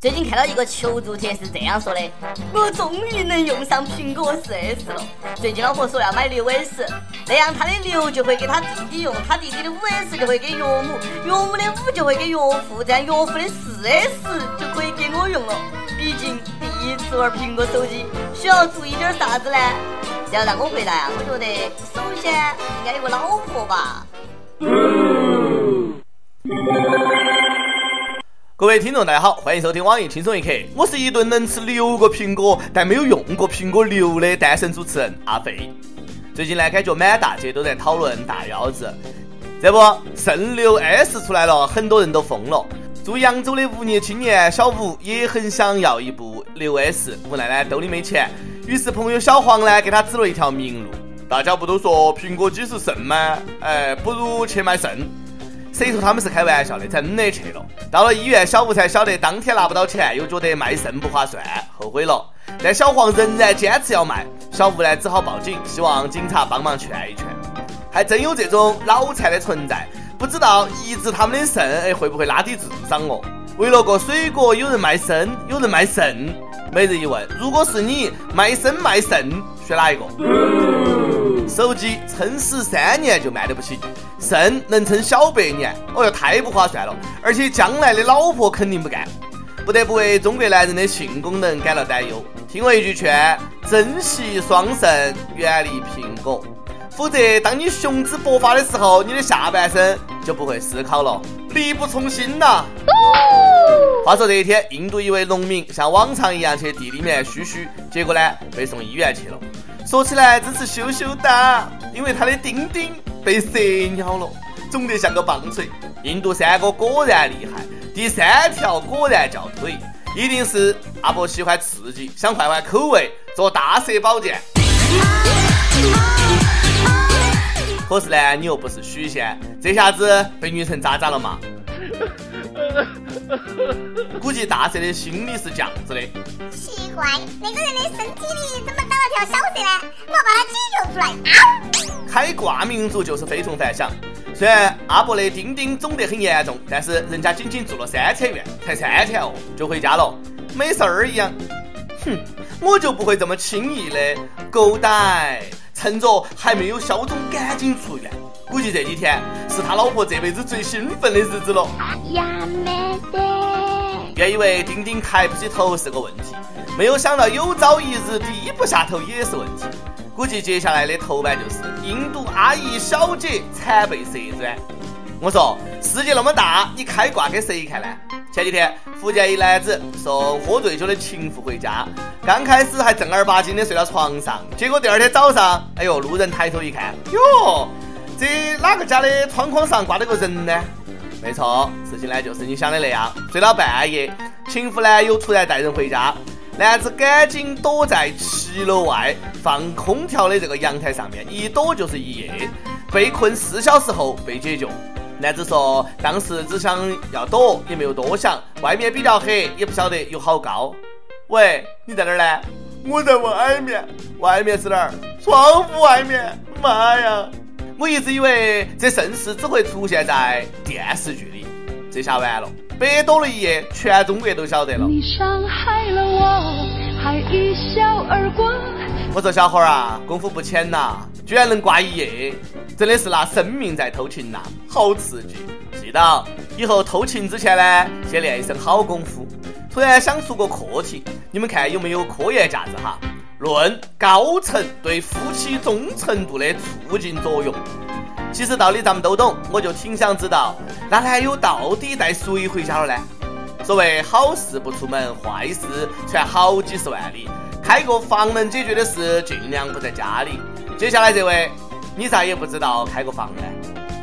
[0.00, 2.00] 最近看到一个求助帖是这样说的：
[2.54, 5.02] 我终于能用上苹果四 S 了。
[5.34, 6.86] 最近老婆说要买六 S，
[7.26, 14.12] 那样她的六就会给她弟弟用，她弟弟的五 S 就会给岳母，岳母的五就会给岳父，这样岳父的四 S
[14.56, 15.54] 就可以给我用了。
[15.98, 19.58] 毕竟第一次玩苹果手机，需要注意点啥子呢？
[20.30, 21.44] 要让我回答啊，我觉得
[21.92, 24.06] 首先应该有个老婆吧。
[28.60, 30.48] 各位听众，大家好，欢迎收听网易轻松一刻。
[30.74, 35.70] 我是一顿能吃六个苹果，但没有用过苹果六的单身主持人阿飞。
[36.34, 38.92] 最近呢，感觉满大街都在讨论大腰子。
[39.62, 39.78] 这不，
[40.16, 42.66] 圣六 S 出来了，很多人都疯了。
[43.04, 48.28] 住扬州的无业青年小吴也很想要一部六 S，无奈呢兜里没钱，
[48.66, 50.90] 于是朋友小黄呢给他指了一条明路。
[51.28, 53.38] 大家不都说苹果肌是肾吗？
[53.60, 55.08] 哎，不如去卖肾。
[55.78, 56.88] 谁说他们是开玩笑的？
[56.88, 57.64] 真的去了。
[57.88, 61.40] 到了医院，小吴才晓得当天拿不到钱，又觉得卖肾不划算，
[61.78, 62.28] 后悔了。
[62.60, 67.24] 但小黄仍然坚持要卖，小吴呢只好报警，希望警察帮忙劝一劝。
[67.92, 69.86] 还真有这种脑残的存在，
[70.18, 73.20] 不知道移植他们的肾，哎，会不会拉低智商哦？
[73.56, 76.34] 为了个水果，有人卖身，有人卖肾。
[76.72, 79.30] 每日一问：如果是你卖身卖肾，
[79.64, 80.04] 选哪一个？
[81.48, 83.78] 手机撑死三年就卖得不行，
[84.18, 86.94] 肾能撑小百年，哦哟，太不划算了！
[87.22, 89.06] 而且将来的老婆肯定不干，
[89.64, 92.24] 不得不为中国男人的性功能感到担忧。
[92.48, 93.38] 听我一句劝：
[93.70, 96.44] 珍惜双肾，远离苹果，
[96.90, 102.64] 否则当你雄姿勃发的时候，你的下半身就不会思考了，力不从心呐。
[104.04, 108.20] 话说这一天，印度一位农民像往常一样去地里面嘘嘘，结果呢
[108.56, 109.38] 被送医院去了。
[109.86, 112.90] 说起来真是羞羞的，因为他的丁丁
[113.28, 113.58] 被蛇
[113.98, 114.26] 咬了，
[114.72, 115.68] 肿得像个棒槌。
[116.02, 117.62] 印度三哥果然厉害，
[117.94, 119.76] 第三条果然叫腿，
[120.16, 124.40] 一定是阿伯喜欢刺激，想换换口味，做大蛇保健。
[127.86, 131.38] 可是呢，你又不是许仙，这下子被虐成渣渣了嘛？
[134.22, 136.00] 估计大蛇的心里是这样子的：
[136.50, 139.68] 奇怪，那个人的身体里怎么长了条小蛇呢？
[140.06, 141.04] 我要把它解救出来！
[142.18, 143.92] 开挂民族就是非同凡响。
[144.34, 150.12] 虽然阿伯的丁丁肿得很严重，但是人家仅仅住了三天院，才三天哦，就回家了，
[150.52, 151.32] 没事儿一样。
[152.04, 152.18] 哼，
[152.60, 154.00] 我就不会这么轻易的
[154.50, 155.42] 狗带，
[155.72, 158.10] 趁着还没有消肿，赶紧出院。
[158.48, 161.68] 估计这几天是他老婆这辈子最兴奋的日子了。
[162.14, 162.24] 呀
[162.64, 163.20] 没得。
[164.16, 166.34] 原以为丁丁抬不起头是个问题，
[166.76, 169.66] 没有想到有朝一日低不下头也是问题。
[170.18, 174.58] 估计接下来的头版就是印度阿姨小姐惨被蛇钻。
[175.20, 177.86] 我说世界那么大，你开挂给谁看呢？
[178.32, 181.86] 前几天福建一男子送喝醉酒的情妇回家，
[182.26, 187.68] 刚开始还正儿八经的睡到床上，结果第二天早上，哎呦，路人抬头一看，哟。
[188.18, 190.52] 这哪个家的窗框上挂了个人呢？
[191.22, 194.12] 没错，事情呢就是你想的那样，睡到半夜，
[194.48, 196.12] 情妇呢又突然带人回家，
[196.58, 199.14] 男子赶紧躲在七楼外
[199.44, 202.50] 放空调的这个阳台上面，一躲就是一夜，
[202.92, 204.68] 被困四小时后被解救。
[205.20, 206.80] 男子说，当时只想
[207.12, 210.74] 要躲，也没有多想，外面比较黑，也不晓得有好高。
[211.28, 212.40] 喂，你在哪儿呢？
[212.84, 213.86] 我在外面，
[214.18, 214.92] 外面是哪儿？
[215.22, 216.36] 窗户外面。
[216.60, 217.28] 妈呀！
[217.78, 221.46] 我一直以为这盛世只会出现在电视剧里，
[221.88, 224.86] 这下完了，白躲了一夜，全中国都晓得了。
[224.86, 226.64] 你伤害了我，
[227.02, 228.48] 还一笑而过。
[229.12, 232.32] 我说小伙儿啊，功夫不浅呐，居然能挂一夜，
[232.76, 234.38] 真的是拿生命在偷情呐，
[234.68, 235.34] 好刺激！
[235.80, 236.24] 记到
[236.56, 239.26] 以后偷情之前呢，先练一身好功夫。
[239.68, 241.02] 突然想出个课题，
[241.32, 242.96] 你们看有没有科研价值哈？
[243.38, 246.54] 论高层对夫妻忠诚度的
[246.88, 247.52] 促进作用，
[248.32, 250.54] 其实道理咱们都懂，我就挺想知道，
[250.88, 253.02] 那男友到底带谁回家了呢？
[253.64, 257.28] 所谓好事不出门，坏事传好几十万里，
[257.62, 260.40] 开个房能解决的事，尽量不在家里。
[260.78, 261.50] 接下来这位，
[261.96, 263.42] 你咋也不知道开个房呢？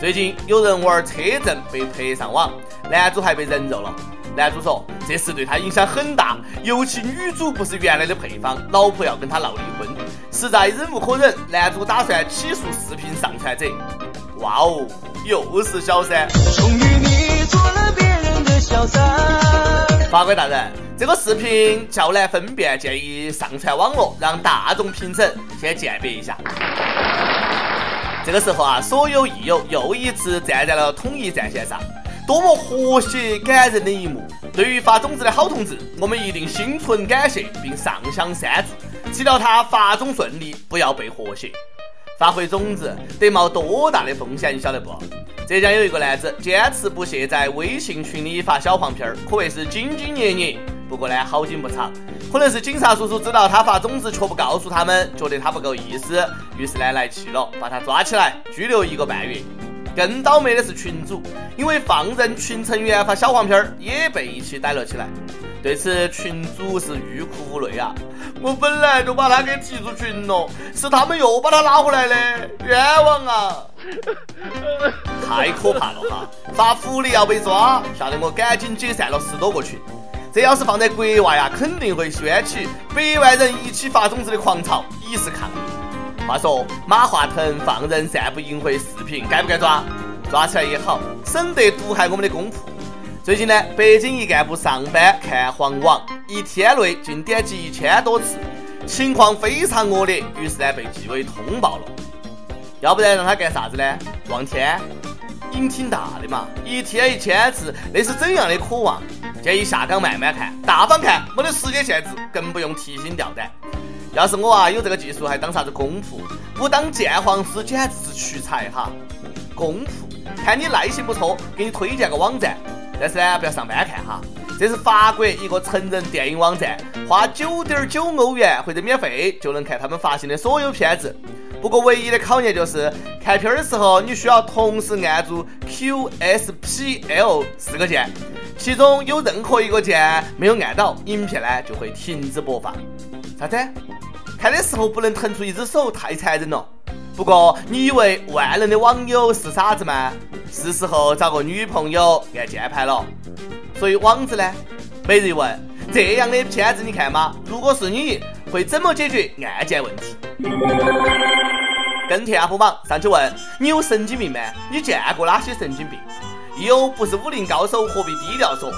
[0.02, 1.14] 最近有人玩车
[1.44, 2.52] 震被拍上网，
[2.92, 3.96] 男主还被人肉了。
[4.36, 9.88] 男主说：“这事对他影响很大，尤其女主不是原来的配方，老婆要跟他闹离婚，
[10.30, 11.34] 实在忍无可忍。
[11.48, 13.66] 男主打算起诉视频上传者。
[14.40, 14.86] 哇哦，
[15.26, 16.28] 又是小三！
[16.56, 19.02] 终于你做了别人的小三。
[20.12, 26.38] 法官大人，这个视频较难分辨，建议上传网络，让大众评审先鉴别一下。
[28.26, 31.80] 这个时候啊，所有益友又一次站在了统一战线上。”
[32.28, 34.20] 多么和谐感人的一幕！
[34.52, 38.66] 对于发种子的好同志，我们一定心存感谢，并上香三
[39.04, 41.52] 祝，祈祷他发种顺利，不要被和谐。
[42.18, 44.92] 发回种子得冒多大的风险，你晓得不？
[45.46, 50.58] 浙江有一个男子坚持不懈在微信群里发小黄片儿，可谓是兢兢业业。
[50.88, 51.92] 不过呢，好景不长，
[52.32, 56.26] 可能是警察叔叔知道他发种子却不告诉他们，觉得他不够意思，
[56.58, 59.42] 于是呢来气了，把他抓起来拘留一个半月。
[59.94, 61.22] 更倒霉的是群主，
[61.58, 65.08] 因为放任群成员发小黄片儿，也被一起逮了起来。
[65.66, 67.92] 对此，群主是欲哭无泪啊！
[68.40, 72.16] 我本来就把他给踢出群了，是他们又把他拉回来的，
[72.68, 73.64] 冤枉啊！
[75.28, 76.30] 太可怕了哈！
[76.54, 79.80] 发福利要被抓，吓得我赶紧解散了十多个群。
[80.32, 86.28] 这要是放在国外呀，肯定会掀起百万人一起发种子的狂潮，以示抗议。
[86.28, 89.84] 话说马化腾放任散布淫秽视频，该不该抓？
[90.30, 92.56] 抓起来也好，省得毒害我们的公仆。
[93.26, 98.38] 最近呢，北京一干部上班看黄网，一天内竟点击一千多次，
[98.86, 101.86] 情况非常恶劣，于是呢被纪委通报了。
[102.82, 103.98] 要不然让他干啥子呢？
[104.30, 104.80] 望天，
[105.54, 109.02] 瘾挺大的嘛，一天一千次，那是怎样的渴望？
[109.42, 113.50] 建议下岗慢慢看，大方看，没得时间限制，更不用提心吊胆。
[114.14, 116.22] 要是我啊有这个技术，还当啥子公仆？
[116.54, 118.92] 不当鉴黄师简直是屈才哈！
[119.56, 119.90] 公仆，
[120.46, 122.56] 看你耐心不错，给你推荐个网站，
[123.00, 124.22] 但是呢不要上班看哈。
[124.58, 126.78] 这是法国一个成人电影网站，
[127.10, 131.14] 花九点九欧元或者免费就能看他们发行的所有片子。
[131.62, 138.10] 不过唯一的考验就是看片的时候，你需要同时按住 Q、S、P、L 四个键，
[138.58, 142.74] 其中有任何一个键没有按到，影片呢就会停止播放。
[143.38, 143.58] 啥子？
[144.38, 146.66] 看的时候不能腾出一只手，太残忍了。
[147.16, 150.12] 不过你以为万能的网友是傻子吗？
[150.52, 153.06] 是时候找个女朋友按键盘了。
[153.80, 154.52] 所以网子呢？
[155.08, 155.58] 每日一问：
[155.94, 157.34] 这样的片子你看吗？
[157.46, 158.20] 如果是你，
[158.52, 160.18] 会怎么解决按键问题？
[162.10, 164.40] 跟帖 UP 榜上去问：你有神经病吗？
[164.70, 165.98] 你见过哪些神经病？
[166.58, 168.70] 有不是武林高手，何必低调说？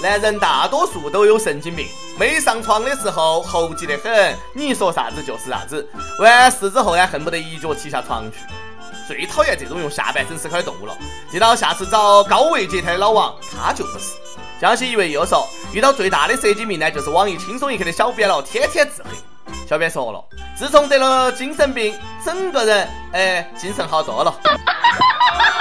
[0.00, 5.88] 男人大多数都有神经病，没上床的时候猴急得很，你说啥子就是啥子。
[6.20, 8.38] 完事之后呢，恨不得一脚踢下床去。
[9.08, 10.96] 最讨厌这种用下半身思考的动物了。
[11.30, 14.14] 记到下次找高位截瘫的老王，他就不是。
[14.60, 19.10] 江西一位又说，遇到最大的神经病呢，就是网易轻松一刻的小编了，天天自黑。
[19.66, 20.22] 小编说了，
[20.56, 24.32] 自从得了精神病，整个人哎精神好多了。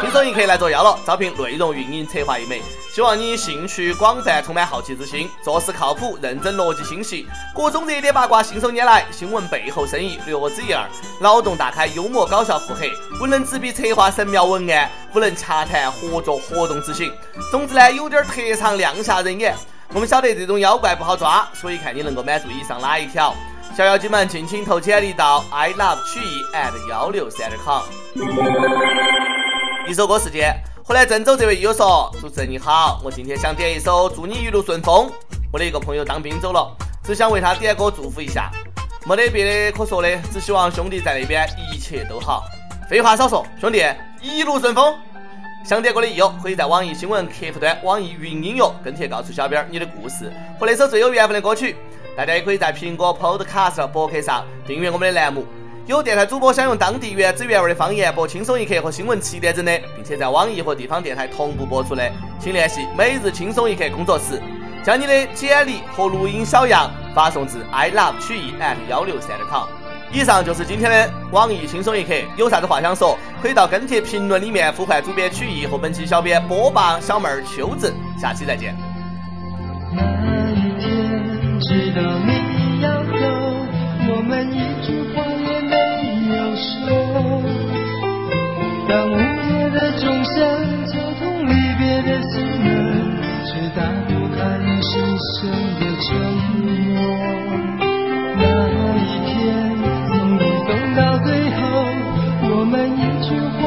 [0.00, 2.62] 轻松一刻来作妖了，招聘内容运营策划一枚，
[2.92, 10.86] 希望你兴趣广泛，充满好奇之心，做事靠谱，认真，逻辑清晰，各种热点八卦信手拈来，新闻背后深意略知一二，
[11.20, 17.12] 脑洞大开，幽默搞笑，腹黑，不能执笔策划神妙文案，不能洽谈合作活动执行，
[17.50, 19.56] 总之呢，有点特长，亮瞎人眼。
[19.92, 23.34] 我们晓得这种妖怪不好抓，所以看你能够满足以上哪一条。
[23.76, 27.82] 小妖精们，尽情投简历到 i love 曲艺 at 幺六三点 com。
[29.88, 30.54] 一首歌时间，
[30.84, 35.06] 河南郑州这位友说：“主持人你好，我今天想点一首《祝你一路顺风》。
[35.50, 38.50] 我的一个朋友当兵走了，只想为他点歌祝福一下，
[39.06, 42.44] 没得别的可说的，只希望兄弟在那边一切都好。
[42.86, 43.82] 废话少说，兄弟
[44.20, 44.94] 一路顺风。
[45.64, 50.30] 想点歌的益友，可以在网易新闻客户端、网易云音乐跟帖告诉小编你的故事
[50.60, 51.74] 和那首最有缘分的歌曲。
[52.14, 55.46] 大家也可以在苹果 Podcast 博客上订阅我们的栏目。”
[55.88, 64.38] 有电台主播想用当地原汁原味的方言播《轻松一刻》和新闻七点整的，并且在网易和地方电台同步播出的，请联系每日轻松一刻工作室，
[64.84, 69.66] 将你的简历和录音小样发送至 i love 曲艺 at 幺六三 com。
[70.12, 77.94] 以上就是今天的网易轻松一刻，有啥子话想说，可以到跟帖评论里面呼唤主编曲艺和本期小编波霸小妹儿秋子。
[78.20, 78.76] 下期再见。
[79.96, 80.02] 那
[80.50, 82.67] 一天，知道你
[95.40, 96.06] 真的沉
[96.58, 96.66] 默。
[98.40, 98.42] 那
[98.98, 99.38] 一天，
[100.08, 101.60] 从移动到最后，
[102.50, 103.58] 我们一句话